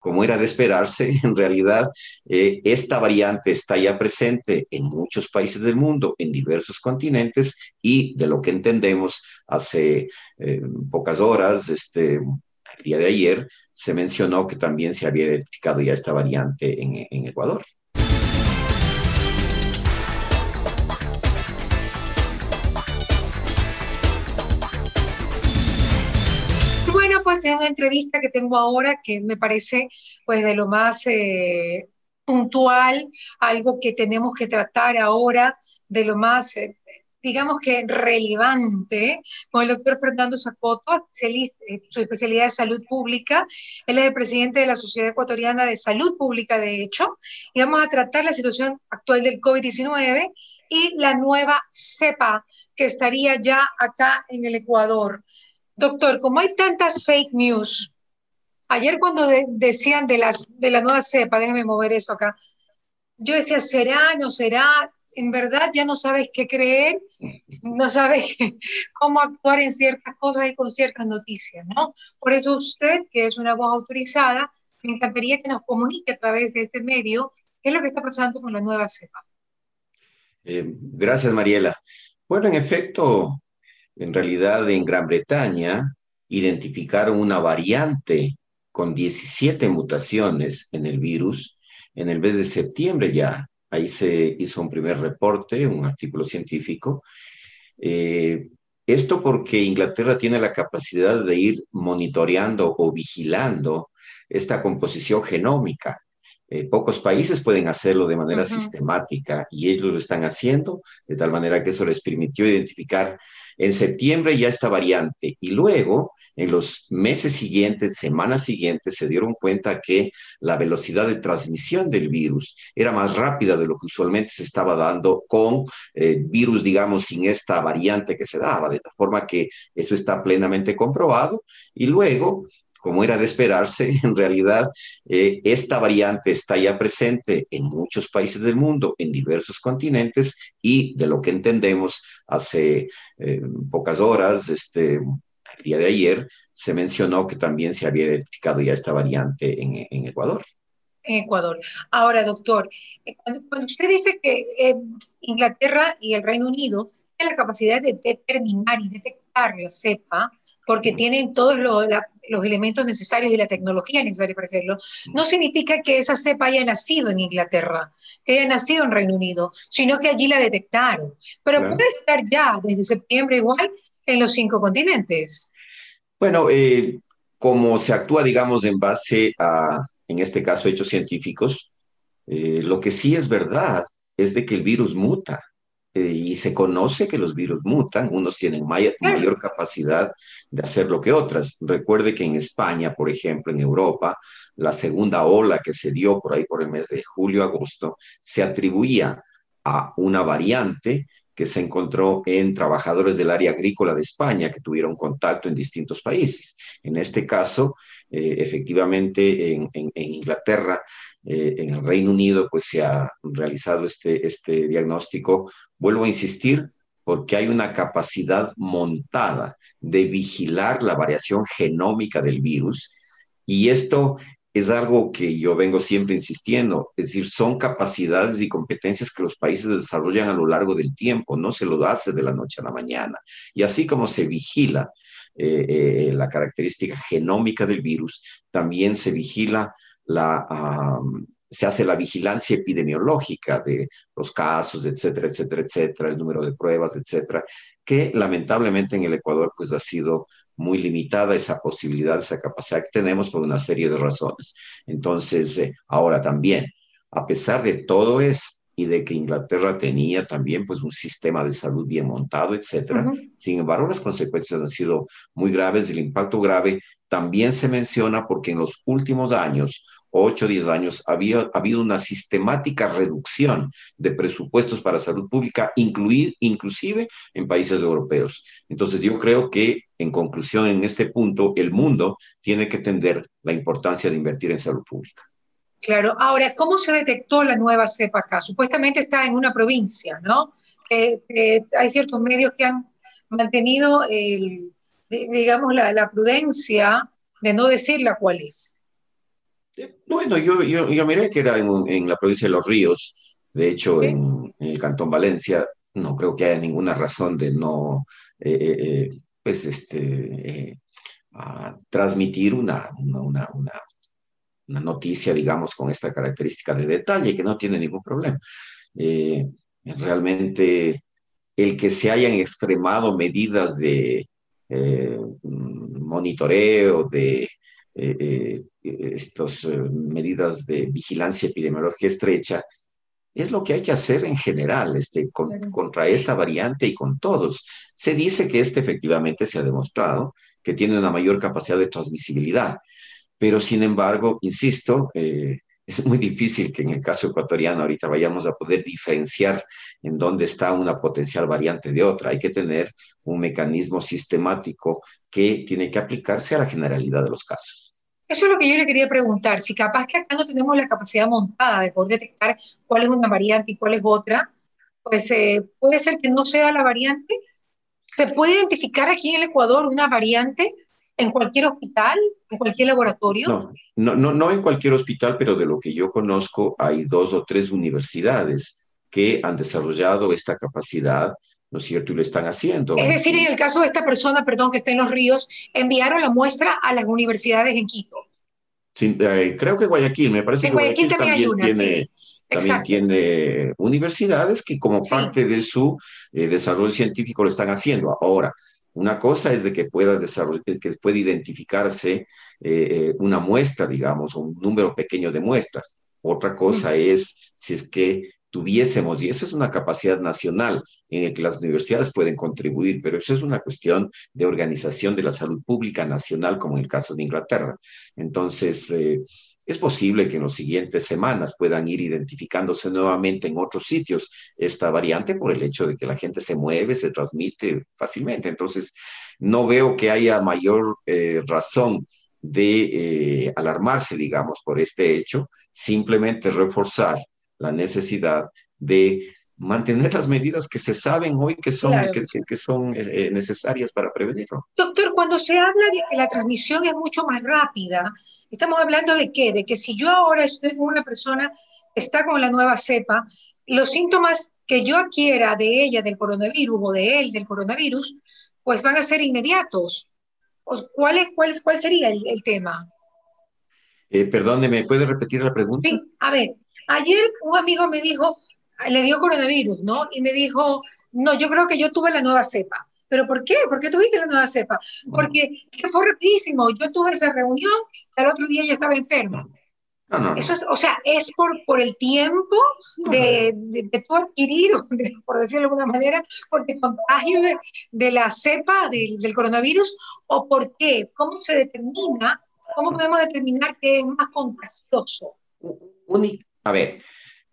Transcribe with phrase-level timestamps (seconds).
[0.00, 1.90] como era de esperarse, en realidad
[2.28, 8.16] eh, esta variante está ya presente en muchos países del mundo, en diversos continentes, y
[8.16, 10.08] de lo que entendemos hace
[10.38, 15.80] eh, pocas horas, este, el día de ayer, se mencionó que también se había identificado
[15.80, 17.62] ya esta variante en, en Ecuador.
[27.44, 29.88] Es una entrevista que tengo ahora que me parece
[30.26, 31.88] pues de lo más eh,
[32.24, 33.08] puntual,
[33.40, 35.58] algo que tenemos que tratar ahora,
[35.88, 36.78] de lo más, eh,
[37.22, 43.46] digamos que relevante, con el doctor Fernando Zacoto, eh, su especialidad de salud pública.
[43.86, 47.18] Él es el presidente de la Sociedad Ecuatoriana de Salud Pública, de hecho,
[47.52, 50.30] y vamos a tratar la situación actual del COVID-19
[50.68, 55.24] y la nueva cepa que estaría ya acá en el Ecuador.
[55.80, 57.94] Doctor, como hay tantas fake news,
[58.68, 62.36] ayer cuando decían de, las, de la nueva cepa, déjeme mover eso acá,
[63.16, 64.92] yo decía, ¿será, no será?
[65.14, 67.00] En verdad ya no sabes qué creer,
[67.62, 68.36] no sabes
[68.92, 71.94] cómo actuar en ciertas cosas y con ciertas noticias, ¿no?
[72.18, 76.52] Por eso usted, que es una voz autorizada, me encantaría que nos comunique a través
[76.52, 79.24] de este medio qué es lo que está pasando con la nueva cepa.
[80.44, 81.74] Eh, gracias, Mariela.
[82.28, 83.40] Bueno, en efecto,
[83.96, 85.94] en realidad en Gran Bretaña
[86.28, 88.36] identificaron una variante
[88.72, 91.58] con 17 mutaciones en el virus
[91.94, 93.46] en el mes de septiembre ya.
[93.70, 97.02] Ahí se hizo un primer reporte, un artículo científico.
[97.78, 98.48] Eh,
[98.86, 103.90] esto porque Inglaterra tiene la capacidad de ir monitoreando o vigilando
[104.28, 105.98] esta composición genómica.
[106.48, 111.30] Eh, pocos países pueden hacerlo de manera sistemática y ellos lo están haciendo, de tal
[111.30, 113.16] manera que eso les permitió identificar
[113.60, 119.34] en septiembre ya esta variante y luego en los meses siguientes, semanas siguientes, se dieron
[119.34, 124.32] cuenta que la velocidad de transmisión del virus era más rápida de lo que usualmente
[124.32, 128.92] se estaba dando con eh, virus, digamos, sin esta variante que se daba, de tal
[128.96, 131.44] forma que eso está plenamente comprobado.
[131.74, 132.46] Y luego,
[132.80, 134.68] como era de esperarse, en realidad
[135.08, 140.94] eh, esta variante está ya presente en muchos países del mundo, en diversos continentes, y
[140.96, 147.26] de lo que entendemos hace eh, pocas horas, este, el día de ayer, se mencionó
[147.26, 150.44] que también se había identificado ya esta variante en, Ecuador.
[151.02, 151.58] En Ecuador.
[151.90, 152.68] Ahora, doctor,
[153.04, 154.74] eh, cuando, usted dice que
[155.20, 160.30] Inglaterra y el Reino Unido tienen la capacidad de determinar y detectar la cepa,
[160.66, 161.86] porque tienen todos los,
[162.30, 164.78] los elementos necesarios y la tecnología necesaria para hacerlo,
[165.12, 167.92] no significa que esa cepa haya nacido en Inglaterra,
[168.24, 171.14] que haya nacido en Reino Unido, sino que allí la detectaron.
[171.42, 173.70] Pero puede estar ya desde septiembre igual
[174.06, 175.52] en los cinco continentes.
[176.18, 177.00] Bueno, eh,
[177.38, 181.72] como se actúa, digamos, en base a, en este caso, hechos científicos,
[182.26, 183.84] eh, lo que sí es verdad
[184.16, 185.42] es de que el virus muta.
[185.92, 188.94] Eh, y se conoce que los virus mutan, unos tienen mayor,
[189.40, 190.12] capacidad
[190.48, 191.56] de hacerlo que otras.
[191.60, 194.16] Recuerde que en España, por ejemplo, en Europa,
[194.54, 199.20] la segunda ola que se dio por ahí por el mes de julio-agosto se atribuía
[199.64, 204.96] a una variante que se encontró en trabajadores del área agrícola de España que tuvieron
[204.96, 206.56] contacto en distintos países.
[206.82, 207.76] En este caso,
[208.10, 210.82] eh, efectivamente, en, Inglaterra,
[211.24, 216.72] eh, en el Reino Unido, pues se ha realizado este, este diagnóstico Vuelvo a insistir,
[217.04, 222.94] porque hay una capacidad montada de vigilar la variación genómica del virus
[223.46, 224.18] y esto
[224.52, 229.36] es algo que yo vengo siempre insistiendo, es decir, son capacidades y competencias que los
[229.36, 232.64] países desarrollan a lo largo del tiempo, no se lo hace de la noche a
[232.64, 233.18] la mañana.
[233.54, 234.90] Y así como se vigila
[235.36, 239.72] eh, eh, la característica genómica del virus, también se vigila
[240.04, 240.46] la,
[241.50, 246.96] se hace la vigilancia epidemiológica de los casos, etcétera, etcétera, etcétera, el número de pruebas,
[246.96, 247.44] etcétera,
[247.84, 250.26] que lamentablemente en el Ecuador pues ha sido
[250.60, 254.54] muy limitada esa posibilidad, esa capacidad que tenemos por una serie de razones.
[254.86, 256.66] Entonces, eh, ahora también,
[257.10, 261.52] a pesar de todo eso y de que Inglaterra tenía también pues un sistema de
[261.52, 266.80] salud bien montado, etcétera, sin embargo las consecuencias han sido muy graves, el impacto grave
[267.08, 271.80] también se menciona porque en los últimos años 8 o 10 años, había ha habido
[271.80, 278.44] una sistemática reducción de presupuestos para salud pública, incluir, inclusive en países europeos.
[278.68, 283.52] Entonces, yo creo que, en conclusión, en este punto, el mundo tiene que entender la
[283.52, 285.22] importancia de invertir en salud pública.
[285.80, 288.40] Claro, ahora, ¿cómo se detectó la nueva cepa acá?
[288.40, 290.52] Supuestamente está en una provincia, ¿no?
[290.90, 292.84] hay ciertos medios que han
[293.28, 294.02] mantenido,
[295.08, 297.08] digamos, la, la prudencia
[297.40, 298.76] de no decir la cuál es.
[300.06, 303.14] Bueno, yo, yo, miré que era en, la provincia de Los Ríos,
[303.52, 308.04] de hecho en, el Cantón Valencia, no creo que haya ninguna razón de no,
[308.38, 309.10] eh, eh, eh,
[309.42, 310.78] pues, este,
[311.88, 313.48] transmitir una, una, una,
[314.66, 318.38] una, noticia, digamos, con esta característica de detalle, que no tiene ningún problema.
[319.84, 321.04] realmente,
[321.56, 324.26] el que se hayan extremado medidas de
[325.42, 327.48] monitoreo, de
[328.82, 332.64] estas medidas de vigilancia epidemiológica estrecha,
[333.34, 337.66] es lo que hay que hacer en general este, contra esta variante y con todos.
[337.94, 342.78] Se dice que este efectivamente se ha demostrado que tiene una mayor capacidad de transmisibilidad,
[343.38, 348.46] pero sin embargo, insisto, eh, es muy difícil que en el caso ecuatoriano ahorita vayamos
[348.46, 349.64] a poder diferenciar
[350.02, 352.30] en dónde está una potencial variante de otra.
[352.30, 352.94] Hay que tener
[353.24, 357.89] un mecanismo sistemático que tiene que aplicarse a la generalidad de los casos.
[358.30, 360.86] Eso es lo que yo le quería preguntar, si capaz que acá no tenemos la
[360.86, 362.56] capacidad montada de poder detectar
[362.86, 364.52] cuál es una variante y cuál es otra,
[365.02, 367.34] pues eh, puede ser que no sea la variante.
[368.16, 370.72] ¿Se puede identificar aquí en el Ecuador una variante
[371.16, 373.48] en cualquier hospital, en cualquier laboratorio?
[373.48, 377.32] No, no, no, no en cualquier hospital, pero de lo que yo conozco hay dos
[377.34, 381.34] o tres universidades que han desarrollado esta capacidad
[381.70, 382.12] ¿no es cierto?
[382.12, 382.96] Y lo están haciendo.
[382.96, 386.20] Es decir, en el caso de esta persona, perdón, que está en los ríos, enviaron
[386.20, 388.16] la muestra a las universidades en Quito.
[388.94, 392.08] Sí, eh, creo que Guayaquil, me parece que Guayaquil, también, hay una, tiene,
[392.48, 395.96] también tiene universidades que como parte de su
[396.32, 398.16] eh, desarrollo científico lo están haciendo.
[398.20, 398.52] Ahora,
[398.92, 402.26] una cosa es de que pueda, desarrollar, que pueda identificarse
[402.60, 406.00] eh, una muestra, digamos, un número pequeño de muestras.
[406.20, 411.34] Otra cosa es si es que tuviésemos, y eso es una capacidad nacional en la
[411.34, 415.62] que las universidades pueden contribuir, pero eso es una cuestión de organización de la salud
[415.64, 417.76] pública nacional, como en el caso de Inglaterra.
[418.16, 419.20] Entonces, eh,
[419.70, 424.90] es posible que en las siguientes semanas puedan ir identificándose nuevamente en otros sitios esta
[424.90, 428.48] variante por el hecho de que la gente se mueve, se transmite fácilmente.
[428.48, 428.92] Entonces,
[429.38, 432.06] no veo que haya mayor eh, razón
[432.42, 437.18] de eh, alarmarse, digamos, por este hecho, simplemente reforzar
[437.60, 438.46] la necesidad
[438.78, 441.92] de mantener las medidas que se saben hoy que son,
[442.46, 444.66] que, son eh, eh, necesarias para prevenirlo.
[444.74, 448.10] Doctor, cuando se habla de que la transmisión es mucho más rápida,
[448.50, 449.52] estamos hablando de qué?
[449.52, 451.52] De que si yo ahora estoy con una persona
[451.94, 453.26] que está con la nueva cepa,
[453.66, 458.16] los síntomas que yo adquiera de ella del coronavirus o de él del coronavirus,
[458.62, 460.08] pues van a ser inmediatos.
[460.64, 462.88] ¿Cuál, es, cuál, es, cuál sería el, tema?
[464.08, 465.88] Eh, perdóneme, ¿puede repetir la pregunta?
[465.88, 466.54] Sí, a ver,
[466.90, 468.38] Ayer un amigo me dijo,
[468.88, 470.08] le dio coronavirus, ¿no?
[470.10, 470.82] Y me dijo,
[471.12, 472.86] no, yo creo que yo tuve la nueva cepa.
[473.08, 473.56] ¿Pero por qué?
[473.68, 474.78] ¿Por qué tuviste la nueva cepa?
[475.10, 475.50] Porque
[475.90, 476.68] fue rapidísimo.
[476.70, 477.72] Yo tuve esa reunión,
[478.16, 479.48] al otro día ya estaba enfermo.
[480.36, 482.56] Eso es, o sea, es por, por el tiempo
[482.96, 484.72] de, de, tu adquirir,
[485.24, 487.56] por decirlo de alguna manera, por el contagio de,
[487.92, 489.96] de la cepa del, del, coronavirus,
[490.26, 492.42] o por qué, cómo se determina,
[492.74, 495.36] cómo podemos determinar que es más contagioso.
[496.64, 497.02] A ver,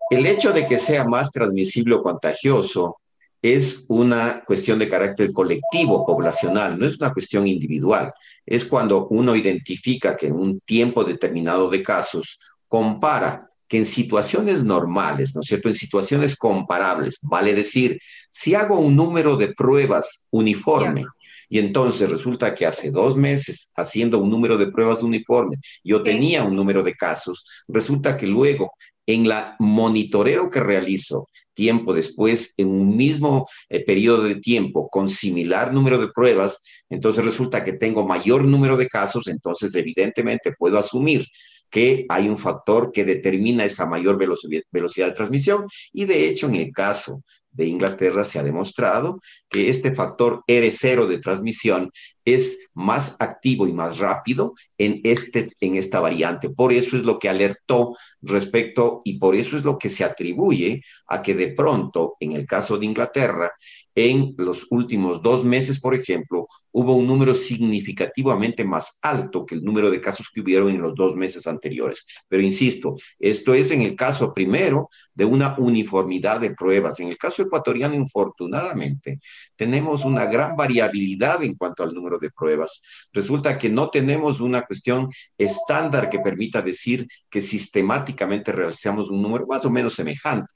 [0.09, 2.97] el hecho de que sea más transmisible o contagioso
[3.41, 8.11] es una cuestión de carácter colectivo, poblacional, no es una cuestión individual.
[8.45, 14.63] Es cuando uno identifica que en un tiempo determinado de casos compara que en situaciones
[14.63, 15.67] normales, ¿no es cierto?
[15.67, 17.99] En situaciones comparables, vale decir,
[18.31, 21.05] si hago un número de pruebas uniforme,
[21.49, 26.43] y entonces resulta que hace dos meses, haciendo un número de pruebas uniforme, yo tenía
[26.43, 28.71] un número de casos, resulta que luego
[29.07, 35.09] en la monitoreo que realizo tiempo después, en un mismo eh, periodo de tiempo, con
[35.09, 40.77] similar número de pruebas, entonces resulta que tengo mayor número de casos, entonces evidentemente puedo
[40.77, 41.25] asumir
[41.69, 45.67] que hay un factor que determina esa mayor velocidad de transmisión.
[45.91, 47.23] Y de hecho en el caso
[47.57, 51.91] de Inglaterra se ha demostrado que este factor R0 de transmisión
[52.23, 56.49] es más activo y más rápido en, este, en esta variante.
[56.49, 60.83] Por eso es lo que alertó respecto y por eso es lo que se atribuye
[61.07, 63.51] a que de pronto, en el caso de Inglaterra,
[63.97, 69.63] en los últimos dos meses, por ejemplo, hubo un número significativamente más alto que el
[69.63, 72.05] número de casos que hubieron en los dos meses anteriores.
[72.27, 76.99] Pero insisto, esto es en el caso primero de una uniformidad de pruebas.
[76.99, 79.19] En el caso ecuatoriano, infortunadamente,
[79.55, 82.83] tenemos una gran variabilidad en cuanto al número de pruebas.
[83.11, 89.47] Resulta que no tenemos una cuestión estándar que permita decir que sistemáticamente realizamos un número
[89.47, 90.53] más o menos semejante.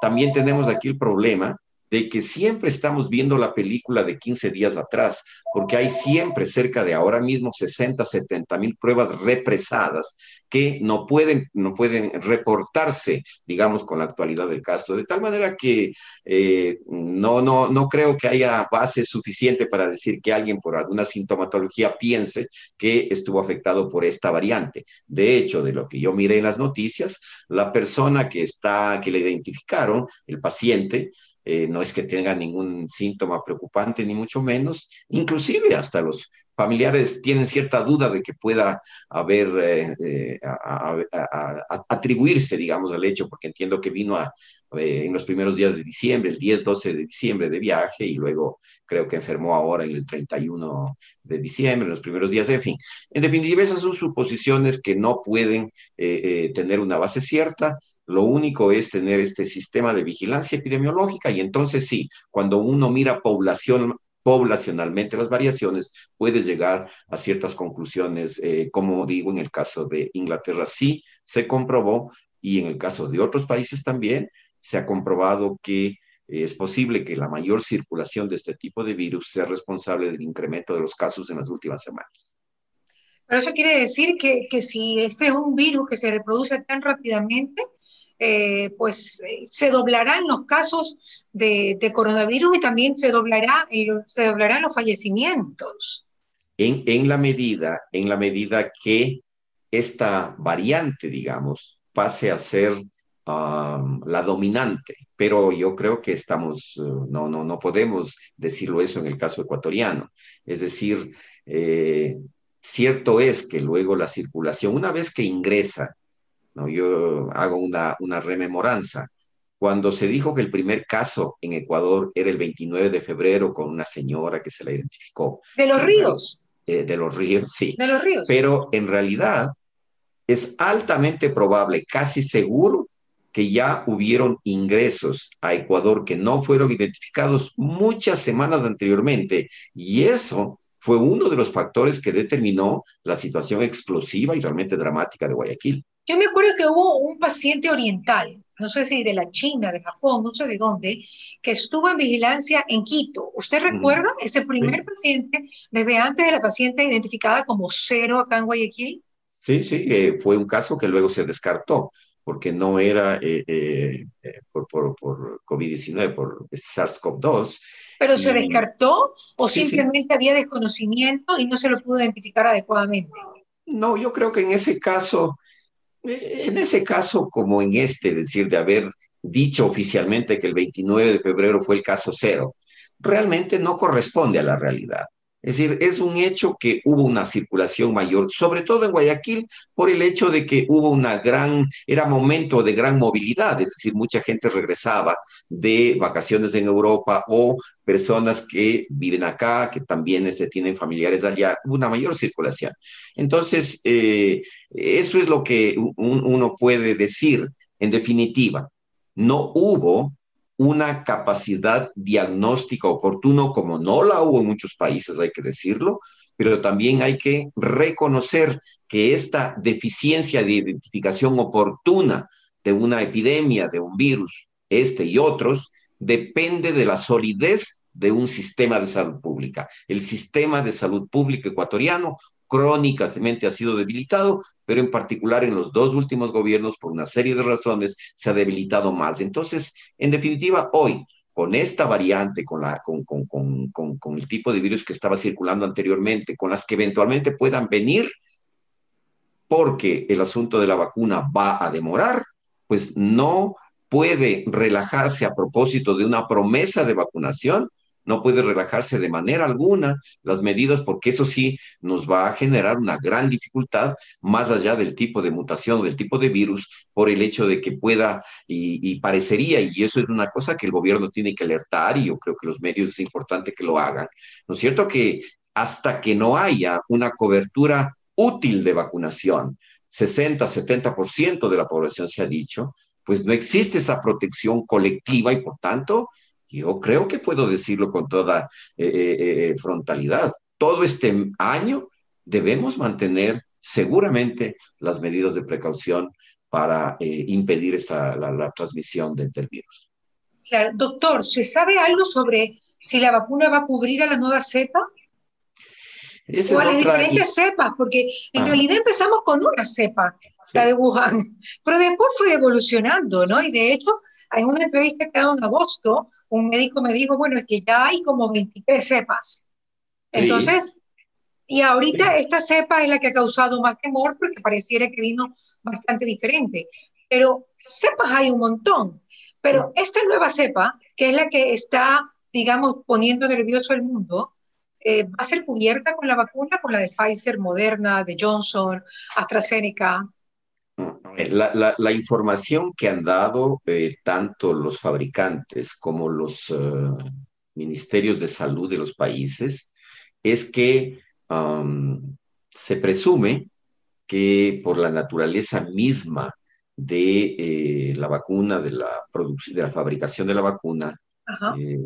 [0.00, 1.56] También tenemos aquí el problema
[1.92, 6.84] de que siempre estamos viendo la película de 15 días atrás, porque hay siempre cerca
[6.84, 10.16] de ahora mismo 60, 70 mil pruebas represadas
[10.48, 15.54] que no pueden, no pueden reportarse, digamos, con la actualidad del caso, de tal manera
[15.54, 15.92] que
[16.24, 21.04] eh, no, no, no creo que haya base suficiente para decir que alguien por alguna
[21.04, 24.86] sintomatología piense que estuvo afectado por esta variante.
[25.06, 29.10] De hecho, de lo que yo miré en las noticias, la persona que está, que
[29.10, 31.12] le identificaron, el paciente,
[31.44, 37.20] eh, no es que tenga ningún síntoma preocupante, ni mucho menos, inclusive hasta los familiares
[37.22, 40.40] tienen cierta duda de que pueda haber, eh, eh,
[41.88, 44.18] atribuirse, digamos, al hecho, porque entiendo que vino
[44.74, 48.60] en los primeros días de diciembre, el 10, 12 de diciembre de viaje, y luego
[48.86, 52.76] creo que enfermó ahora en el 31 de diciembre, en los primeros días, en fin.
[53.10, 57.78] En definitiva, esas son suposiciones que no pueden tener una base cierta
[58.12, 63.20] lo único es tener este sistema de vigilancia epidemiológica y entonces sí, cuando uno mira
[63.20, 69.86] población, poblacionalmente las variaciones, puedes llegar a ciertas conclusiones, eh, como digo, en el caso
[69.86, 74.86] de Inglaterra sí se comprobó y en el caso de otros países también se ha
[74.86, 75.96] comprobado que
[76.28, 80.74] es posible que la mayor circulación de este tipo de virus sea responsable del incremento
[80.74, 82.36] de los casos en las últimas semanas.
[83.26, 86.82] Pero eso quiere decir que, que si este es un virus que se reproduce tan
[86.82, 87.62] rápidamente,
[88.24, 93.66] eh, pues eh, se doblarán los casos de, coronavirus y también se, doblará,
[94.06, 96.06] se doblarán los fallecimientos.
[96.56, 99.22] En, en, la medida, en la medida que
[99.72, 102.80] esta variante, digamos, pase a ser
[103.26, 109.18] la dominante, pero yo creo que estamos, no, no, no podemos decirlo eso en el
[109.18, 110.12] caso ecuatoriano.
[110.44, 111.10] Es decir,
[111.44, 112.18] eh,
[112.60, 115.96] cierto es que luego la circulación, una vez que ingresa
[116.54, 116.68] ¿no?
[116.68, 119.08] Yo hago una, una rememoranza.
[119.58, 123.68] Cuando se dijo que el primer caso en Ecuador era el 29 de febrero con
[123.68, 125.40] una señora que se la identificó.
[125.56, 126.38] De los ríos.
[126.66, 127.76] Eh, de los ríos, sí.
[127.78, 128.24] De los ríos.
[128.26, 129.50] Pero en realidad
[130.26, 132.88] es altamente probable, casi seguro,
[133.32, 139.48] que ya hubieron ingresos a Ecuador que no fueron identificados muchas semanas anteriormente.
[139.74, 145.26] Y eso fue uno de los factores que determinó la situación explosiva y realmente dramática
[145.26, 145.84] de Guayaquil.
[146.06, 149.82] Yo me acuerdo que hubo un paciente oriental, no sé si de la China, de
[149.82, 151.04] Japón, no sé de dónde,
[151.40, 153.30] que estuvo en vigilancia en Quito.
[153.34, 158.46] ¿Usted recuerda ese primer paciente desde antes de la paciente identificada como cero acá en
[158.46, 159.02] Guayaquil?
[159.30, 161.92] Sí, sí, eh, fue un caso que luego se descartó
[162.24, 164.06] porque no era eh, eh,
[164.52, 167.60] por, por, por COVID-19, por SARS-CoV-2.
[167.98, 173.12] ¿Pero se descartó o simplemente había desconocimiento y no se lo pudo identificar adecuadamente?
[173.66, 175.38] No, yo creo que en ese caso
[176.02, 178.90] en ese caso, como en este, es decir, de haber
[179.22, 182.56] dicho oficialmente que el 29 de febrero fue el caso cero,
[182.98, 185.06] realmente no corresponde a la realidad.
[185.42, 189.90] Es decir, es un hecho que hubo una circulación mayor, sobre todo en Guayaquil, por
[189.90, 194.20] el hecho de que hubo una gran, era momento de gran movilidad, es decir, mucha
[194.22, 195.16] gente regresaba
[195.48, 201.58] de vacaciones en Europa o personas que viven acá, que también este, tienen familiares allá,
[201.64, 202.72] una mayor circulación.
[203.16, 207.48] Entonces, eh, eso es lo que uno puede decir
[207.80, 208.68] en definitiva.
[209.16, 210.12] No hubo
[210.62, 215.98] una capacidad diagnóstica oportuno, como no la hubo en muchos países, hay que decirlo,
[216.36, 222.28] pero también hay que reconocer que esta deficiencia de identificación oportuna
[222.62, 228.28] de una epidemia, de un virus, este y otros, depende de la solidez de un
[228.28, 229.68] sistema de salud pública.
[229.88, 232.16] El sistema de salud pública ecuatoriano
[232.52, 237.34] crónicamente ha sido debilitado, pero en particular en los dos últimos gobiernos, por una serie
[237.34, 239.22] de razones, se ha debilitado más.
[239.22, 242.60] Entonces, en definitiva, hoy, con esta variante, con,
[242.94, 248.12] con, el tipo de virus que estaba circulando anteriormente, con las que eventualmente puedan venir,
[249.48, 252.22] porque el asunto de la vacuna va a demorar,
[252.66, 253.56] pues no
[253.88, 257.70] puede relajarse a propósito de una promesa de vacunación,
[258.04, 262.78] no puede relajarse de manera alguna las medidas porque eso sí nos va a generar
[262.78, 267.22] una gran dificultad más allá del tipo de mutación del tipo de virus por el
[267.22, 271.34] hecho de que pueda y, parecería, y eso es una cosa que el gobierno tiene
[271.34, 274.06] que alertar y yo creo que los medios es importante que lo hagan,
[274.46, 274.86] ¿no es cierto?
[274.86, 275.20] Que
[275.54, 282.22] hasta que no haya una cobertura útil de vacunación, 60, 70% de la población se
[282.22, 286.08] ha dicho, pues no existe esa protección colectiva y por tanto
[286.52, 289.16] yo creo que puedo decirlo con toda eh, eh,
[289.48, 290.32] eh, frontalidad.
[290.58, 291.88] Todo este año
[292.24, 296.10] debemos mantener seguramente las medidas de precaución
[296.48, 299.88] para impedir esta, la, transmisión del virus.
[300.46, 304.40] Claro, doctor, ¿se sabe algo sobre si la vacuna va a cubrir a la nueva
[304.42, 304.80] cepa?
[306.54, 308.46] o a las diferentes cepas, porque en ah.
[308.46, 310.16] realidad empezamos con una cepa,
[310.52, 313.42] la de Wuhan, pero después fue evolucionando, ¿no?
[313.42, 314.00] Y de hecho,
[314.34, 317.86] en una entrevista que dado en agosto, un médico me dijo, bueno, es que ya
[317.86, 319.46] hay como 23 cepas.
[320.10, 320.78] Entonces,
[321.46, 325.32] y ahorita esta cepa es la que ha causado más temor porque pareciera que vino
[325.62, 326.68] bastante diferente.
[327.08, 329.02] Pero cepas hay un montón.
[329.40, 334.34] Pero esta nueva cepa, que es la que está, digamos, poniendo nervioso al mundo,
[334.84, 338.82] eh, va a ser cubierta con la vacuna, con la de Pfizer, Moderna, de Johnson,
[339.16, 340.08] AstraZeneca.
[341.28, 347.12] La, la, información que han dado eh, tanto los fabricantes como los eh,
[347.54, 349.72] ministerios de salud de los países
[350.22, 351.00] es que
[352.50, 353.48] se presume
[354.06, 356.34] que por la naturaleza misma
[356.76, 360.98] de la vacuna, de la, de la fabricación de la vacuna,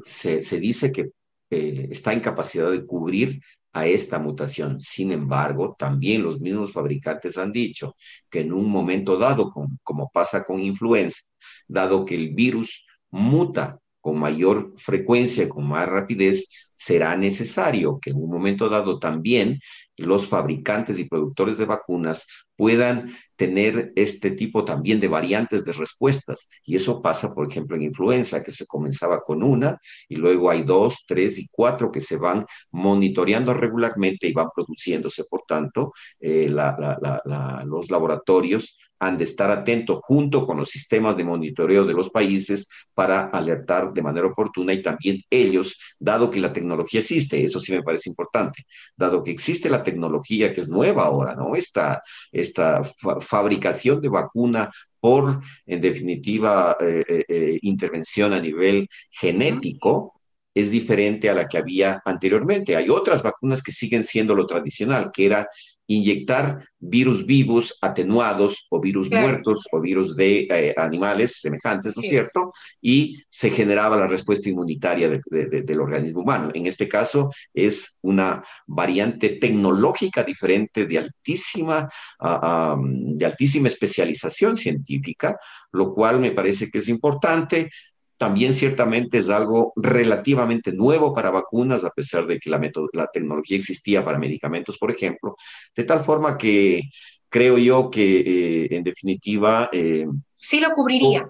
[0.05, 1.11] se, se, dice que
[1.51, 3.41] eh, está en capacidad de cubrir
[3.77, 4.81] a esta mutación.
[4.81, 7.95] Sin embargo, también los mismos fabricantes han dicho
[8.31, 9.53] que en un momento dado,
[9.83, 11.21] como pasa con influenza,
[11.69, 18.19] dado que el virus muta con mayor frecuencia, con más rapidez, será necesario que en
[18.19, 19.59] un momento dado también
[19.97, 26.51] los fabricantes y productores de vacunas puedan tener este tipo también de variantes de respuestas.
[26.63, 29.77] Y eso pasa, por ejemplo, en influenza, que se comenzaba con una
[30.09, 35.25] y luego hay dos, tres y cuatro que se van monitoreando regularmente y van produciéndose.
[35.29, 41.85] Por tanto, eh, los laboratorios han de estar atentos junto con los sistemas de monitoreo
[41.85, 47.01] de los países para alertar de manera oportuna y también ellos, dado que la tecnología
[47.01, 48.65] existe, eso sí me parece importante,
[48.97, 51.55] dado que existe la tecnología que es nueva ahora, ¿no?
[51.55, 52.83] Esta, esta
[53.21, 60.21] fabricación de vacuna por, en definitiva, eh, eh, eh, intervención a nivel genético,
[60.53, 62.77] es diferente a la que había anteriormente.
[62.77, 65.49] Hay otras vacunas que siguen siendo lo tradicional, que era
[65.87, 72.09] inyectar virus vivos atenuados o virus muertos o virus de eh, animales semejantes, ¿no es
[72.09, 72.53] cierto?
[72.81, 76.51] Y se generaba la respuesta inmunitaria del organismo humano.
[76.55, 81.89] En este caso es una variante tecnológica diferente de altísima,
[82.21, 85.39] de altísima especialización científica,
[85.73, 87.71] lo cual me parece que es importante
[88.19, 92.61] también ciertamente es algo relativamente nuevo para vacunas, a pesar de que la,
[92.93, 95.37] la tecnología existía para medicamentos, por ejemplo,
[95.75, 96.83] de tal forma que
[97.29, 99.69] creo yo que eh, en definitiva...
[99.73, 101.29] Eh, sí lo cubriría.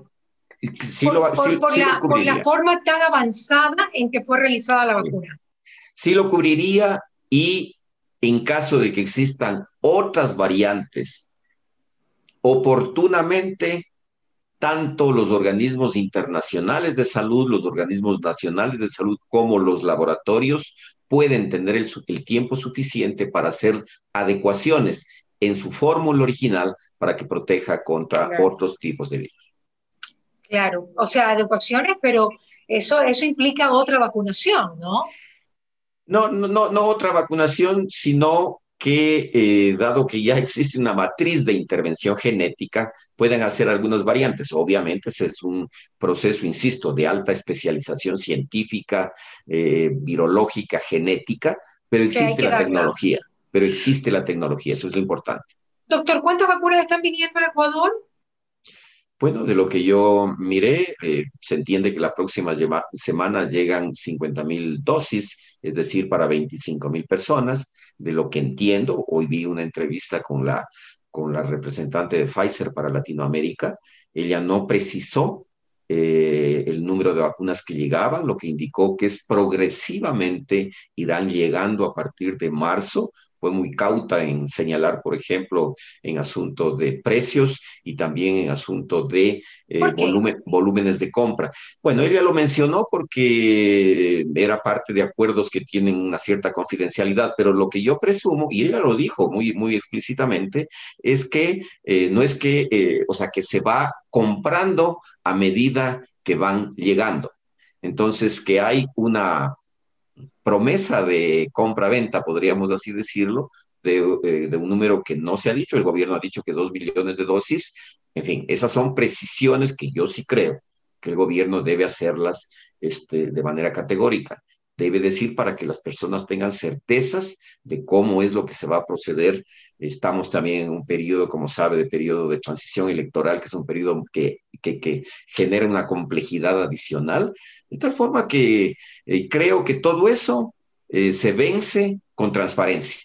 [0.89, 5.39] Sí lo, por, la, por, la, forma tan avanzada en que fue realizada la vacuna.
[5.95, 7.77] Sí lo cubriría y
[8.21, 11.35] en caso de que existan otras variantes,
[12.41, 13.87] oportunamente
[14.59, 20.75] tanto los organismos internacionales de salud, los organismos nacionales de salud, como los laboratorios
[21.09, 25.07] pueden tener el, tiempo suficiente para hacer adecuaciones
[25.41, 29.55] en su fórmula original para que proteja contra otros tipos de virus.
[30.49, 32.31] Claro, o sea, adecuaciones, pero
[32.67, 35.05] eso, eso implica otra vacunación, ¿no?
[36.07, 41.45] No, no, no, no otra vacunación, sino que, eh, dado que ya existe una matriz
[41.45, 44.53] de intervención genética, pueden hacer algunas variantes.
[44.53, 49.13] Obviamente, ese es un proceso, insisto, de alta especialización científica,
[49.47, 51.57] eh, virológica, genética,
[51.89, 53.21] pero existe la tecnología.
[53.51, 55.55] Pero existe la tecnología, eso es lo importante.
[55.87, 57.93] Doctor, ¿cuántas vacunas están viniendo al Ecuador?
[59.19, 62.55] Bueno, de lo que yo miré, eh, se entiende que la próxima
[62.93, 67.73] semana llegan 50 mil dosis, es decir, para 25 mil personas.
[67.97, 70.69] De lo que entiendo, hoy vi una entrevista con la,
[71.11, 73.79] con la representante de Pfizer para Latinoamérica.
[74.13, 75.47] Ella no precisó
[75.89, 81.87] eh, el número de vacunas que llegaban, lo que indicó que es progresivamente irán llegando
[81.87, 87.61] a partir de marzo fue muy cauta en señalar, por ejemplo, en asuntos de precios
[87.83, 89.81] y también en asuntos de eh,
[90.47, 91.51] volúmenes de compra.
[91.83, 97.53] Bueno, ella lo mencionó porque era parte de acuerdos que tienen una cierta confidencialidad, pero
[97.53, 100.69] lo que yo presumo, y ella lo dijo muy, muy explícitamente,
[101.03, 106.03] es que eh, no es que, eh, o sea, que se va comprando a medida
[106.23, 107.33] que van llegando.
[107.83, 109.55] Entonces, que hay una
[110.47, 113.51] promesa de compra-venta, podríamos así decirlo,
[113.83, 115.77] eh, de, un número que no se ha dicho.
[115.77, 117.75] El gobierno ha dicho que dos millones de dosis.
[118.15, 120.61] En fin, esas son precisiones que yo sí creo
[121.01, 122.49] que el gobierno debe hacerlas
[122.81, 124.41] este, de manera categórica.
[124.77, 128.79] Debe decir para que las personas tengan certezas de cómo es lo que se va
[128.79, 129.45] a proceder.
[129.79, 133.65] Estamos también en un periodo, como sabe, de periodo de transición electoral, que es un
[133.65, 137.33] periodo que, que, que genera una complejidad adicional,
[137.71, 138.75] de tal forma que
[139.07, 140.55] eh, creo que todo eso
[140.89, 143.01] eh, se vence con transparencia.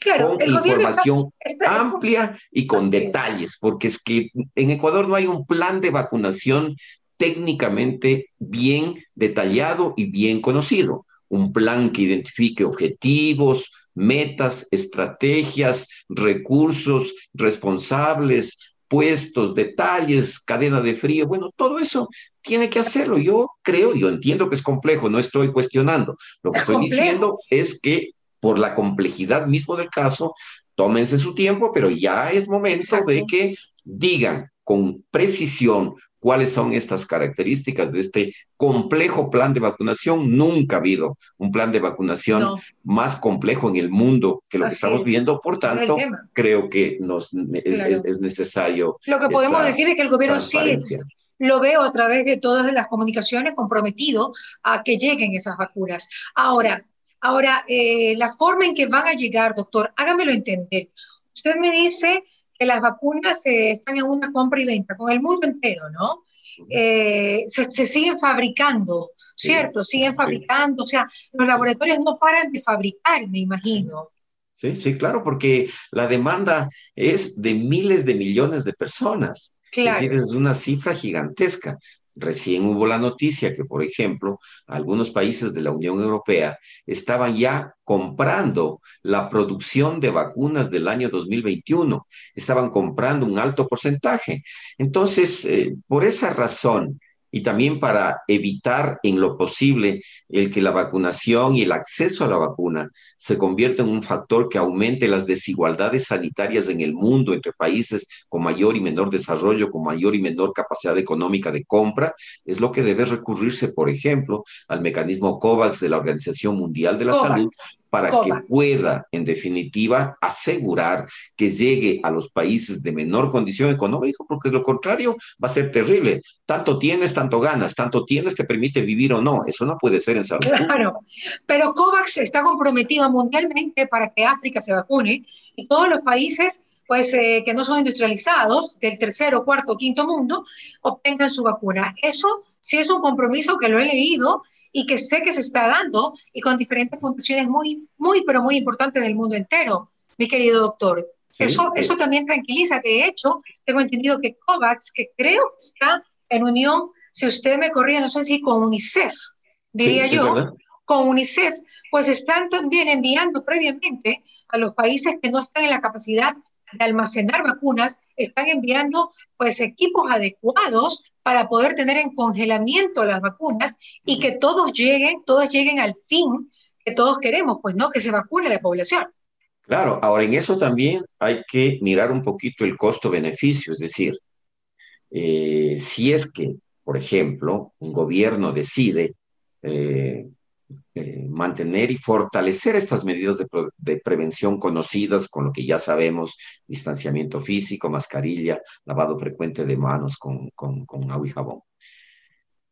[0.00, 1.32] Claro, con información
[1.66, 6.76] amplia y con detalles, porque es que en Ecuador no hay un plan de vacunación
[7.16, 11.04] técnicamente bien detallado y bien conocido.
[11.28, 21.26] Un plan que identifique objetivos, metas, estrategias, recursos, responsables, puestos, detalles, cadena de frío.
[21.26, 22.08] Bueno, todo eso
[22.40, 23.18] tiene que hacerlo.
[23.18, 26.16] Yo creo, yo entiendo que es complejo, no estoy cuestionando.
[26.42, 28.10] Lo que estoy diciendo es que
[28.40, 30.34] por la complejidad mismo del caso,
[30.74, 35.94] tómense su tiempo, pero ya es momento de que digan con precisión
[36.28, 40.36] cuáles son estas características de este complejo plan de vacunación.
[40.36, 44.74] Nunca ha habido un plan de vacunación más complejo en el mundo que lo que
[44.74, 45.40] estamos viendo.
[45.40, 45.96] Por tanto,
[46.34, 49.00] creo que nos, es, necesario.
[49.06, 50.58] Lo que podemos decir es que el gobierno sí
[51.38, 56.10] lo veo a través de todas las comunicaciones comprometido a que lleguen esas vacunas.
[56.34, 56.84] Ahora,
[57.22, 60.90] ahora eh, la forma en que van a llegar, doctor, hágamelo entender.
[61.34, 62.22] Usted me dice
[62.58, 66.22] que las vacunas eh, están en una compra y venta con el mundo entero, ¿no?
[66.68, 69.84] Eh, se, siguen fabricando, ¿cierto?
[69.84, 74.10] Siguen fabricando, o sea, los laboratorios no paran de fabricar, me imagino.
[74.54, 79.56] Sí, sí, claro, porque la demanda es de miles de millones de personas.
[79.70, 79.98] Claro.
[79.98, 81.78] Es decir, es una cifra gigantesca.
[82.18, 87.74] Recién hubo la noticia que, por ejemplo, algunos países de la Unión Europea estaban ya
[87.84, 94.42] comprando la producción de vacunas del año 2021, estaban comprando un alto porcentaje.
[94.78, 97.00] Entonces, eh, por esa razón,
[97.30, 102.28] y también para evitar en lo posible el que la vacunación y el acceso a
[102.28, 107.34] la vacuna se convierta en un factor que aumente las desigualdades sanitarias en el mundo
[107.34, 112.14] entre países con mayor y menor desarrollo, con mayor y menor capacidad económica de compra,
[112.44, 117.04] es lo que debe recurrirse, por ejemplo, al mecanismo COVAX de la Organización Mundial de
[117.04, 117.48] la Salud
[117.90, 124.24] para que pueda, en definitiva, asegurar que llegue a los países de menor condición económica,
[124.28, 126.22] porque de lo contrario va a ser terrible.
[126.46, 129.44] Tanto tienes, tanto ganas, tanto tienes te permite vivir o no.
[129.46, 130.46] Eso no puede ser en salud.
[130.68, 131.00] Claro,
[131.46, 135.24] pero COVAX está comprometido mundialmente para que África se vacune
[135.56, 140.44] y todos los países pues eh, que no son industrializados, del tercero, cuarto, quinto mundo,
[140.80, 141.94] obtengan su vacuna.
[142.02, 144.42] Eso sí es un compromiso que lo he leído
[144.72, 148.56] y que sé que se está dando y con diferentes fundaciones muy, muy, pero muy
[148.56, 149.86] importantes del mundo entero,
[150.18, 151.06] mi querido doctor.
[151.38, 152.80] Eso, eso también tranquiliza.
[152.82, 157.70] De hecho, tengo entendido que COVAX, que creo que está en unión, si usted me
[157.70, 159.14] corría, no sé si con UNICEF,
[159.72, 161.54] diría yo, con UNICEF,
[161.90, 166.34] pues están también enviando previamente a los países que no están en la capacidad
[166.72, 173.76] de almacenar vacunas, están enviando pues equipos adecuados para poder tener en congelamiento las vacunas
[174.04, 176.50] y que todos lleguen, todas lleguen al fin
[176.84, 179.06] que todos queremos, pues no, que se vacune la población.
[179.62, 184.14] Claro, ahora en eso también hay que mirar un poquito el costo-beneficio, es decir,
[185.10, 189.14] eh, si es que, por ejemplo, un gobierno decide
[189.62, 190.26] eh,
[190.94, 197.40] eh, mantener y fortalecer estas medidas de, prevención conocidas con lo que ya sabemos, distanciamiento
[197.40, 201.60] físico, mascarilla, lavado frecuente de manos con, con, con agua y jabón.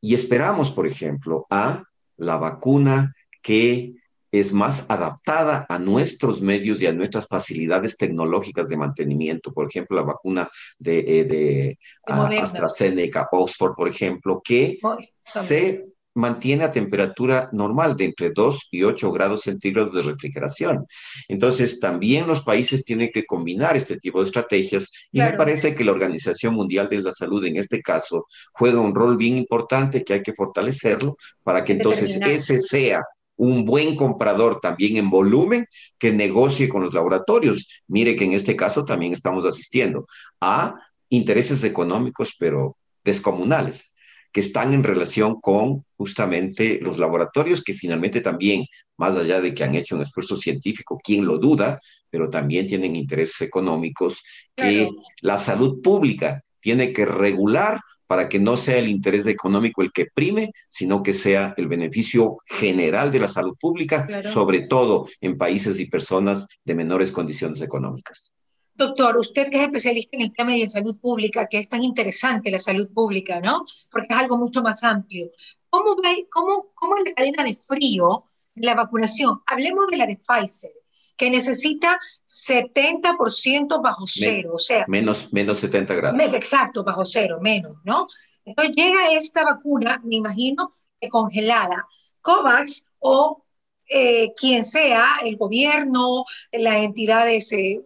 [0.01, 1.85] Y esperamos, por ejemplo, a
[2.17, 3.95] la vacuna que
[4.31, 9.53] es más adaptada a nuestros medios y a nuestras facilidades tecnológicas de mantenimiento.
[9.53, 14.79] Por ejemplo, la vacuna de, eh, de, AstraZeneca, Oxford, por ejemplo, que
[15.19, 20.87] se mantiene a temperatura normal de entre 2 y 8 grados centígrados de refrigeración.
[21.29, 25.85] Entonces, también los países tienen que combinar este tipo de estrategias y me parece que
[25.85, 30.15] la Organización Mundial de la Salud en este caso juega un rol bien importante que
[30.15, 33.03] hay que fortalecerlo para que entonces ese sea
[33.37, 35.67] un buen comprador también en volumen
[35.99, 37.69] que negocie con los laboratorios.
[37.87, 40.07] Mire que en este caso también estamos asistiendo
[40.41, 40.77] a
[41.11, 43.93] intereses económicos, pero descomunales
[44.37, 48.67] que están en relación con justamente los laboratorios que finalmente también,
[48.99, 52.97] más allá de que han hecho un esfuerzo científico, quien lo duda, pero también tienen
[52.97, 54.23] intereses económicos
[54.55, 54.91] que
[55.23, 60.09] la salud pública tiene que regular para que no sea el interés económico el que
[60.13, 65.81] prime, sino que sea el beneficio general de la salud pública, sobre todo en países
[65.81, 68.35] y personas de menores condiciones económicas.
[68.77, 72.51] Doctor, usted que es especialista en el tema de salud pública, que es tan interesante
[72.51, 73.65] la salud pública, ¿no?
[73.91, 75.31] Porque es algo mucho más amplio.
[75.71, 79.41] ¿Cómo, va, cómo, cómo es la cadena de frío de la vacunación?
[79.47, 80.73] Hablemos de la de Pfizer.
[81.17, 84.85] que necesita 70% bajo cero, o sea.
[84.87, 86.21] Menos, menos 70 grados.
[86.35, 88.07] Exacto, bajo cero, menos, ¿no?
[88.45, 90.71] Entonces llega esta vacuna, me imagino,
[91.11, 91.87] congelada.
[92.21, 93.46] COVAX o
[93.89, 97.83] eh, quien sea, el gobierno, las entidades, eh,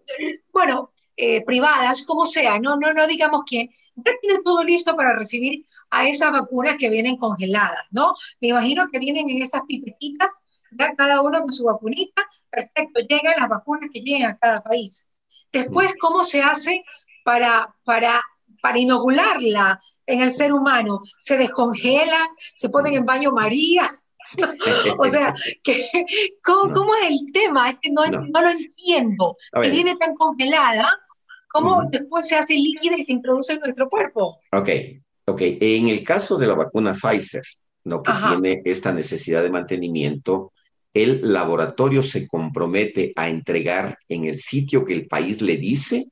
[0.52, 5.14] bueno, eh, privadas, como sea, no, no, no digamos quién, ya tiene todo listo para
[5.14, 8.14] recibir a esas vacunas que vienen congeladas, ¿no?
[8.40, 10.38] Me imagino que vienen en esas pipetitas,
[10.70, 15.08] ya cada uno con su vacunita, perfecto, llegan las vacunas que lleguen a cada país.
[15.52, 16.84] Después, ¿cómo se hace
[17.24, 18.22] para, para,
[18.62, 21.00] para inocularla en el ser humano?
[21.18, 22.28] ¿Se descongelan?
[22.54, 23.90] ¿Se ponen en baño María?
[24.98, 25.34] o sea,
[26.42, 27.70] ¿cómo, es el tema?
[27.70, 29.36] Es que no, lo entiendo.
[29.62, 30.88] Si viene tan congelada,
[31.52, 34.38] ¿Cómo después se hace líquida y se introduce en nuestro cuerpo?
[34.52, 34.68] Ok,
[35.24, 35.40] ok.
[35.60, 37.42] En el caso de la vacuna Pfizer,
[37.84, 38.02] ¿no?
[38.02, 40.52] que tiene esta necesidad de mantenimiento,
[40.94, 46.06] el laboratorio se compromete a entregar en el sitio que el país le dice,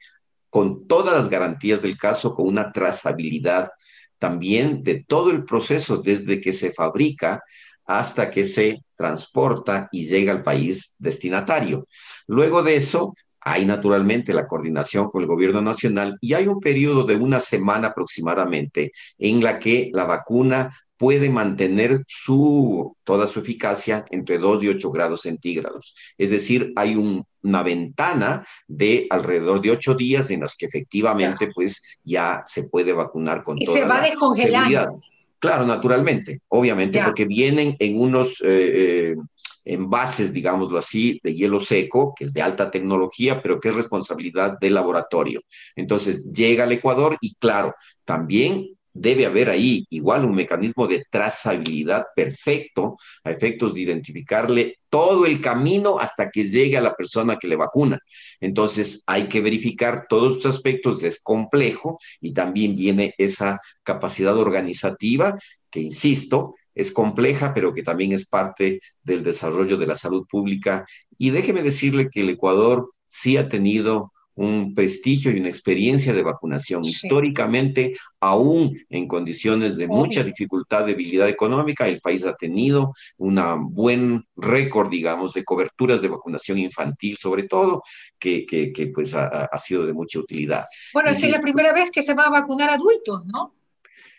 [0.51, 3.71] con todas las garantías del caso, con una trazabilidad
[4.19, 7.45] también de todo el proceso, desde que se fabrica
[7.89, 11.89] hasta que se transporta y llega al país destinatario.
[12.27, 17.05] Luego de eso, hay naturalmente la coordinación con el gobierno nacional y hay un periodo
[17.05, 24.05] de una semana aproximadamente en la que la vacuna puede mantener su, toda su eficacia
[24.11, 25.95] entre 2 y 8 grados centígrados.
[26.19, 31.83] Es decir, hay una ventana de alrededor de 8 días en las que efectivamente pues
[32.03, 35.01] ya se puede vacunar con y toda se va descongelando.
[35.39, 39.17] Claro, naturalmente, obviamente, porque vienen en unos eh, eh,
[39.65, 44.59] envases, digámoslo así, de hielo seco, que es de alta tecnología, pero que es responsabilidad
[44.59, 45.43] del laboratorio.
[45.77, 47.75] Entonces, llega al Ecuador y claro,
[48.05, 55.27] también debe haber ahí igual un mecanismo de trazabilidad perfecto a efectos de identificarle todo
[55.27, 57.99] el camino hasta que llegue a la persona que le vacuna.
[58.41, 65.39] Entonces hay que verificar todos estos aspectos, es complejo y también viene esa capacidad organizativa
[65.71, 70.87] que, insisto, es compleja, pero que también es parte del desarrollo de la salud pública.
[71.19, 76.23] Y déjeme decirle que el Ecuador sí ha tenido un prestigio y una experiencia de
[76.23, 76.85] vacunación.
[76.85, 83.37] Históricamente, aún en condiciones de mucha dificultad, debilidad económica, el país ha tenido un
[83.75, 87.83] buen récord, digamos, de coberturas de vacunación infantil, sobre todo,
[88.17, 90.67] que, que, pues ha, sido de mucha utilidad.
[90.95, 93.57] Bueno, es la primera vez que se va a vacunar adultos, ¿no?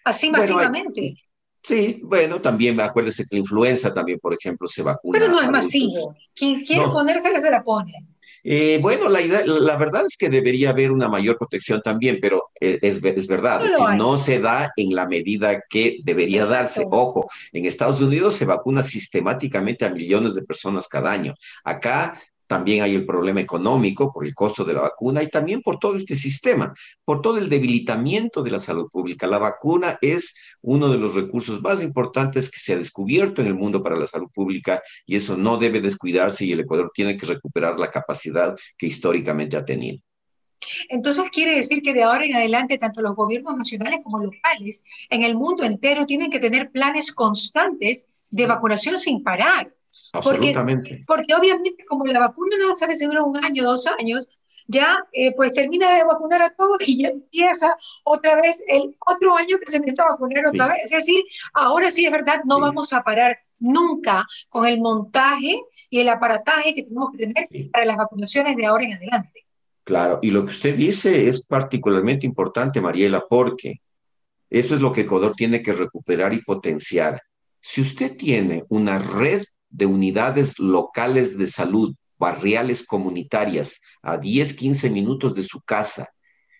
[0.03, 1.15] Así masivamente.
[1.63, 5.17] Sí, bueno, también acuérdese que la influenza también, por ejemplo, se vacuna.
[5.17, 6.15] Pero no es masivo.
[6.33, 7.93] Quien quiere ponérsela se la pone.
[8.43, 12.51] Eh, bueno, la, idea, la verdad es que debería haber una mayor protección también, pero
[12.59, 16.85] eh, es, es, verdad, no, no se da en la medida que debería darse.
[16.89, 21.35] Ojo, en Estados Unidos se vacuna sistemáticamente a millones de personas cada año.
[21.63, 25.77] Acá también hay el problema económico por el costo de la vacuna y también por
[25.77, 26.73] todo este sistema,
[27.05, 29.27] por todo el debilitamiento de la salud pública.
[29.27, 33.53] La vacuna es uno de los recursos más importantes que se ha descubierto en el
[33.53, 37.27] mundo para la salud pública y eso no debe descuidarse y el Ecuador tiene que
[37.27, 39.99] recuperar la capacidad que históricamente ha tenido.
[40.89, 45.21] Entonces quiere decir que de ahora en adelante tanto los gobiernos nacionales como locales en
[45.21, 49.71] el mundo entero tienen que tener planes constantes de vacunación sin parar
[50.11, 50.53] porque,
[51.05, 54.29] porque obviamente como la vacuna no sabe si dura un año, dos años,
[54.67, 59.35] ya eh, pues termina de vacunar a todos y ya empieza otra vez el otro
[59.35, 60.77] año que se necesita vacunar otra vez.
[60.83, 65.99] Es decir, ahora sí es verdad, no vamos a parar nunca con el montaje y
[65.99, 69.45] el aparataje que tenemos que tener para las vacunaciones de ahora en adelante.
[69.83, 73.81] Claro, y lo que usted dice es particularmente importante, Mariela, porque
[74.51, 77.23] eso es lo que Ecuador tiene que recuperar y potenciar.
[77.59, 84.89] Si usted tiene una red de unidades locales de salud, barriales comunitarias, a 10, 15
[84.89, 86.09] minutos de su casa.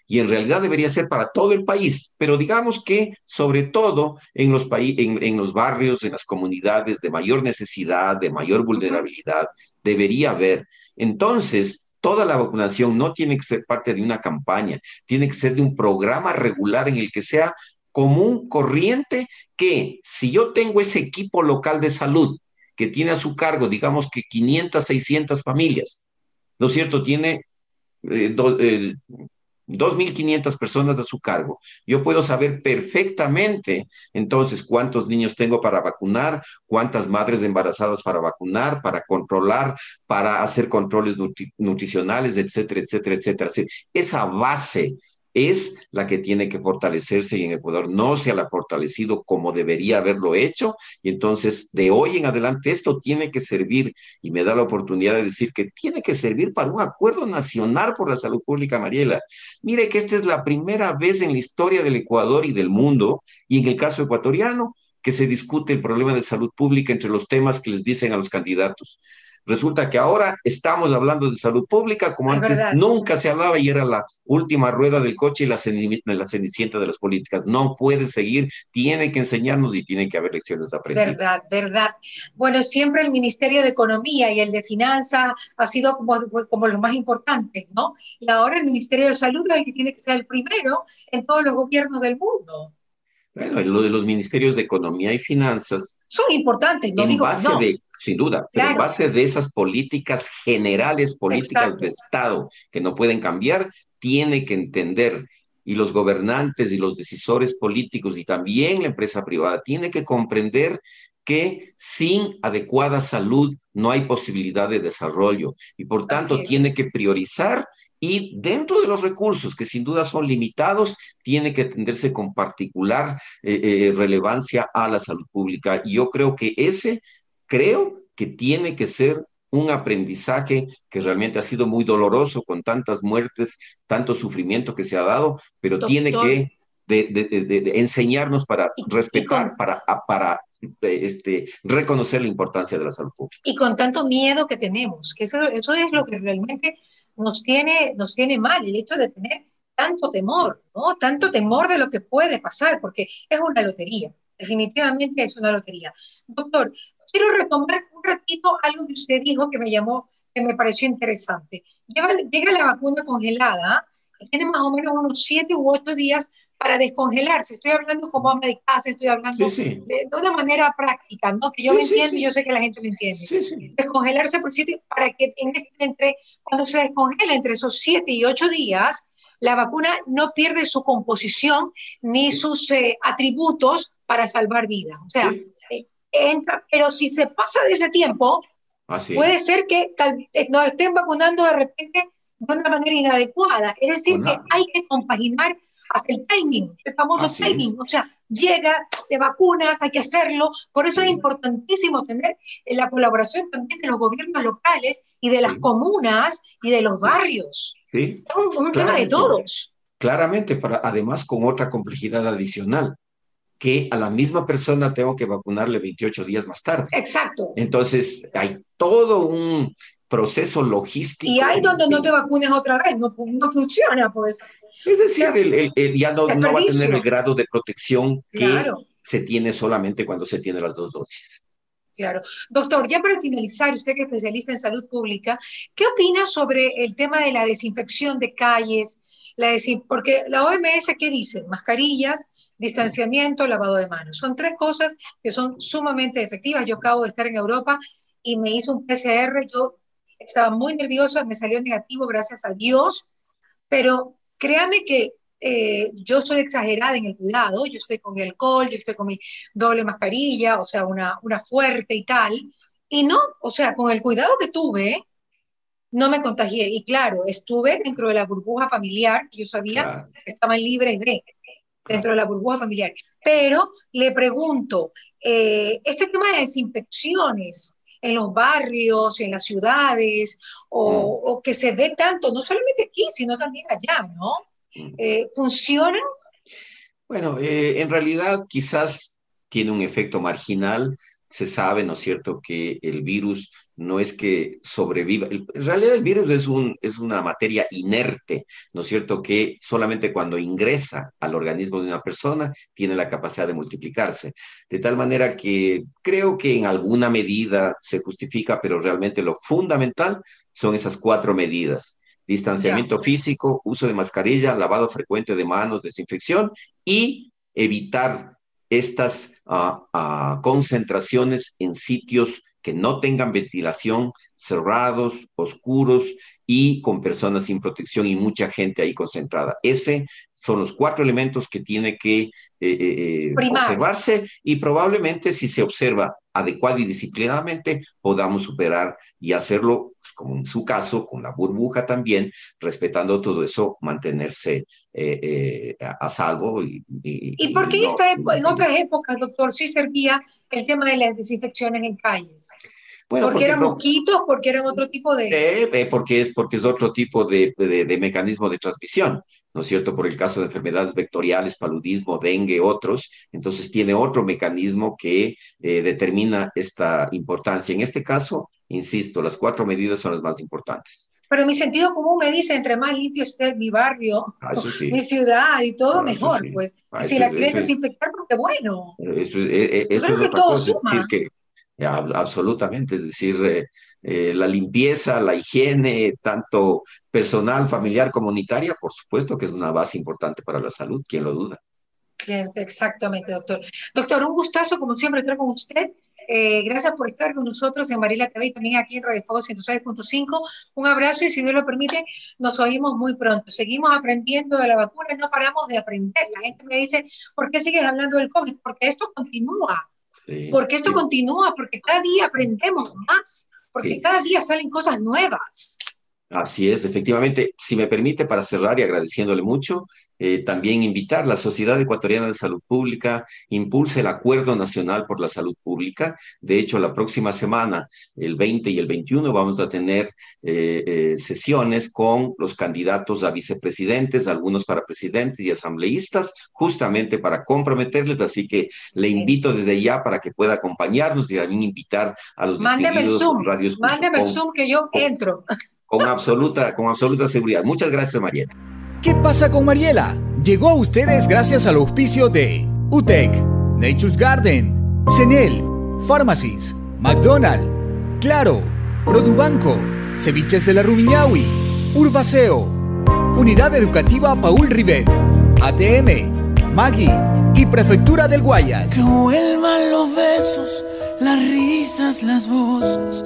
[0.08, 4.52] Y en realidad debería ser para todo el país, pero digamos que sobre todo en
[4.52, 9.48] los, en, en los barrios, en las comunidades de mayor necesidad, de mayor vulnerabilidad,
[9.84, 10.68] debería haber.
[10.96, 15.56] Entonces, toda la vacunación no tiene que ser parte de una campaña, tiene que ser
[15.56, 17.54] de un programa regular en el que sea
[17.92, 22.40] común, corriente, que si yo tengo ese equipo local de salud
[22.80, 26.06] que tiene a su cargo, digamos que 500, 600 familias,
[26.58, 27.04] ¿no es cierto?
[27.04, 27.42] Tiene
[28.04, 28.34] eh,
[29.68, 31.60] 2.500 personas a su cargo.
[31.86, 38.82] Yo puedo saber perfectamente entonces cuántos niños tengo para vacunar, cuántas madres embarazadas para vacunar,
[38.82, 41.18] para controlar, para hacer controles
[41.58, 43.52] nutricionales, etcétera, etcétera, etcétera.
[43.94, 44.94] Esa base
[45.48, 50.00] es la que tiene que fortalecerse y en Ecuador no se ha fortalecido como debería
[50.00, 50.76] haberlo hecho.
[51.02, 55.16] Y entonces, de hoy en adelante, esto tiene que servir, y me da la oportunidad
[55.16, 59.22] de decir que tiene que servir para un acuerdo nacional por la salud pública, Mariela.
[59.62, 63.24] Mire que esta es la primera vez en la historia del Ecuador y del mundo,
[63.48, 67.28] y en el caso ecuatoriano, que se discute el problema de salud pública entre los
[67.28, 69.00] temas que les dicen a los candidatos.
[69.50, 73.84] Resulta que ahora estamos hablando de salud pública como antes nunca se hablaba y era
[73.84, 75.60] la última rueda del coche y la,
[76.06, 77.48] la cenicienta de las políticas.
[77.48, 81.16] No puede seguir, tiene que enseñarnos y tiene que haber lecciones de aprendizaje.
[81.16, 81.90] Verdad, verdad.
[82.36, 86.80] Bueno, siempre el Ministerio de Economía y el de Finanzas ha sido como, como los
[86.80, 87.96] más importantes, ¿no?
[88.20, 91.26] Y ahora el Ministerio de Salud es el que tiene que ser el primero en
[91.26, 92.76] todos los gobiernos del mundo.
[93.34, 95.98] Bueno, lo de los ministerios de Economía y Finanzas.
[96.08, 100.30] Son importantes, no en digo base de sin duda, pero en base de esas políticas
[100.44, 105.28] generales, políticas de Estado que no pueden cambiar, tiene que entender
[105.66, 110.82] y los gobernantes y los decisores políticos y también la empresa privada tiene que comprender
[111.24, 117.68] que sin adecuada salud no hay posibilidad de desarrollo y por tanto tiene que priorizar
[118.00, 123.22] y dentro de los recursos, que sin duda son limitados, tiene que atenderse con particular
[123.44, 125.82] eh, eh, relevancia a la salud pública.
[125.84, 127.02] Y yo creo que ese
[127.50, 133.04] creo que tiene que ser un aprendizaje que realmente ha sido muy doloroso con tantas
[133.04, 133.58] muertes,
[133.88, 136.52] tanto sufrimiento que se ha dado, pero tiene que
[136.86, 140.42] de, enseñarnos para respetar, para, para
[140.82, 143.42] este, reconocer la importancia de la salud pública.
[143.44, 146.78] Y con tanto miedo que tenemos, que eso, eso es lo que realmente
[147.16, 150.96] nos tiene, nos tiene mal, el hecho de tener tanto temor, ¿no?
[151.00, 155.94] Tanto temor de lo que puede pasar, porque es una lotería, definitivamente es una lotería.
[156.28, 156.72] Doctor,
[157.12, 161.64] quiero retomar un ratito algo que usted dijo que me llamó, que me pareció interesante.
[161.88, 163.86] Llega, la vacuna congelada,
[164.32, 167.54] tiene más o menos unos siete u ocho días para descongelarse.
[167.54, 171.52] Estoy hablando como ama de casa, estoy hablando De, una manera práctica, ¿no?
[171.52, 173.26] Que yo me entiendo y yo sé que la gente me entiende.
[173.78, 178.26] Descongelarse por siete, para que en este, entre, cuando se descongela entre esos siete y
[178.26, 179.08] ocho días,
[179.40, 181.72] la vacuna no pierde su composición
[182.02, 184.98] ni sus eh, atributos para salvar vidas.
[185.06, 185.32] O sea,
[186.12, 188.44] entra, pero si se pasa de ese tiempo,
[189.14, 193.76] puede ser que tal, eh, nos estén vacunando de repente de una manera inadecuada.
[193.80, 195.56] Es decir, que hay que compaginar
[195.92, 197.78] hasta el timing, el famoso timing.
[197.80, 200.50] O sea, llega, de vacunas, hay que hacerlo.
[200.72, 205.54] Por eso es importantísimo tener la colaboración también de los gobiernos locales y de las
[205.56, 207.76] comunas y de los barrios.
[207.92, 208.24] Es
[208.58, 209.72] un, tema de todos.
[210.00, 212.96] Claramente, para, además con otra complejidad adicional
[213.60, 216.88] que a la misma persona tengo que vacunarle 28 días más tarde.
[216.94, 217.52] Exacto.
[217.58, 219.76] Entonces, hay todo un
[220.08, 221.32] proceso logístico.
[221.32, 224.40] Y hay donde no te vacunes otra vez, no, no funciona, pues.
[224.86, 228.64] Es decir, el, el, ya no, no, va a tener el grado de protección que
[229.04, 231.44] se tiene solamente cuando se tiene las dos dosis.
[231.94, 232.22] Claro.
[232.50, 235.38] Doctor, ya para finalizar, usted que es especialista en salud pública,
[235.76, 239.02] ¿qué opina sobre el tema de la desinfección de calles?
[239.36, 239.50] La
[239.88, 241.44] porque la OMS, ¿qué dice?
[241.50, 244.18] Mascarillas, distanciamiento, lavado de manos.
[244.18, 246.66] Son tres cosas que son sumamente efectivas.
[246.66, 247.80] Yo acabo de estar en Europa
[248.22, 249.78] y me hizo un PCR, yo
[250.20, 253.08] estaba muy nerviosa, me salió negativo, gracias a Dios,
[253.68, 258.68] pero créame que eh, yo soy exagerada en el cuidado, yo estoy con mi alcohol,
[258.70, 259.18] yo estoy con mi
[259.54, 262.34] doble mascarilla, o sea, una, una fuerte y tal,
[262.90, 265.06] y no, o sea, con el cuidado que tuve,
[265.92, 266.68] no me contagié.
[266.70, 271.24] Y claro, estuve dentro de la burbuja familiar, yo sabía que estaban libres de
[271.90, 272.94] dentro de la burbuja familiar.
[273.24, 281.40] Pero le pregunto, eh, este tema de desinfecciones en los barrios, en las ciudades, o,
[281.40, 281.42] mm.
[281.42, 284.32] que se ve tanto, no solamente aquí, sino también allá, ¿no?
[284.76, 284.96] Mm.
[284.98, 286.02] Eh, ¿Funcionan?
[287.08, 289.18] Bueno, eh, en realidad quizás
[289.50, 290.98] tiene un efecto marginal.
[291.30, 295.28] Se sabe, ¿no es cierto?, que el virus no es que sobreviva.
[295.32, 299.22] En realidad el virus es, un, es una materia inerte, ¿no es cierto?
[299.22, 304.34] Que solamente cuando ingresa al organismo de una persona tiene la capacidad de multiplicarse.
[304.70, 310.22] De tal manera que creo que en alguna medida se justifica, pero realmente lo fundamental
[310.52, 312.00] son esas cuatro medidas.
[312.28, 316.52] Distanciamiento físico, uso de mascarilla, lavado frecuente de manos, desinfección
[316.84, 318.38] y evitar
[318.70, 326.06] estas ah, ah, concentraciones en sitios que no tengan ventilación, cerrados, oscuros
[326.46, 329.56] y con personas sin protección y mucha gente ahí concentrada.
[329.64, 330.06] Ese
[330.40, 332.32] son los cuatro elementos que tiene que eh,
[332.62, 339.94] eh, eh, observarse y probablemente si se observa adecuado y disciplinadamente podamos superar y hacerlo
[340.16, 342.30] como en su caso, con la burbuja también,
[342.60, 346.62] respetando todo eso, mantenerse eh, a, salvo.
[346.62, 347.88] ¿Y, y, por qué
[348.36, 352.50] en otras épocas, doctor, sí servía el tema de las desinfecciones en calles?
[353.10, 355.30] Porque, eran mosquitos, porque eran otro tipo de...
[355.32, 359.96] Eh, porque, es, porque es otro tipo de, de, mecanismo de transmisión, ¿no es cierto?
[359.96, 365.82] Por el caso de enfermedades vectoriales, paludismo, dengue, otros, entonces tiene otro mecanismo que eh,
[365.82, 367.74] determina esta importancia.
[367.74, 371.12] En este caso, insisto, las cuatro medidas son las más importantes.
[371.28, 375.62] Pero mi sentido común me dice, entre más limpio esté mi barrio, ah, mi ciudad
[375.64, 376.42] y todo, ah, mejor.
[376.54, 378.96] Pues ah, si la quieres desinfectar, porque bueno.
[379.00, 381.06] Eso, eh, creo que todo suma.
[381.10, 381.30] que,
[381.86, 383.68] absolutamente, es decir, eh,
[384.02, 389.98] eh, la limpieza, la higiene, tanto personal, familiar, comunitaria, por supuesto que es una base
[389.98, 391.60] importante para la salud, ¿quién lo duda?
[392.56, 393.60] Exactamente, doctor.
[393.94, 395.92] Doctor, un gustazo, como siempre, estar con usted.
[396.28, 399.42] Eh, gracias por estar con nosotros en Marila TV y también aquí en Radio Fuego
[399.42, 400.40] 106.5.
[400.76, 402.04] Un abrazo y si Dios lo permite,
[402.38, 403.46] nos oímos muy pronto.
[403.48, 406.28] Seguimos aprendiendo de la vacuna, no paramos de aprender.
[406.36, 408.58] La gente me dice, ¿por qué sigues hablando del COVID?
[408.62, 409.90] Porque esto continúa
[410.52, 415.78] porque esto continúa, porque cada día aprendemos más, porque cada día salen cosas nuevas.
[416.30, 417.54] Así es, efectivamente.
[417.58, 419.86] Si me permite, para cerrar y agradeciéndole mucho,
[420.22, 425.22] eh, también invitar a la Sociedad Ecuatoriana de Salud Pública, impulse el Acuerdo Nacional por
[425.22, 426.20] la Salud Pública.
[426.42, 430.12] De hecho, la próxima semana, el 20 y el 21, vamos a tener
[430.44, 437.46] eh, eh, sesiones con los candidatos a vicepresidentes, algunos para presidentes y asambleístas, justamente para
[437.46, 438.20] comprometerles.
[438.20, 442.60] Así que le invito desde ya para que pueda acompañarnos y también invitar a los
[442.60, 443.46] Mándeme el Zoom,
[443.80, 445.46] mándeme el Zoom que yo entro.
[445.90, 447.64] Con absoluta, con absoluta seguridad.
[447.64, 448.54] Muchas gracias, Mariela.
[449.02, 450.16] ¿Qué pasa con Mariela?
[450.44, 453.34] Llegó a ustedes gracias al auspicio de UTEC,
[453.78, 455.64] Nature's Garden, Senel,
[456.08, 457.68] Pharmacies, McDonald's,
[458.22, 458.62] Claro,
[459.04, 459.76] Produbanco,
[460.20, 461.48] Ceviches de la Rumiñahui,
[461.96, 462.60] Urbaceo,
[463.36, 465.10] Unidad Educativa Paul Rivet,
[465.60, 467.10] ATM, Maggi
[467.56, 468.94] y Prefectura del Guayas.
[468.94, 470.86] Que vuelvan los besos,
[471.20, 473.24] las risas, las voces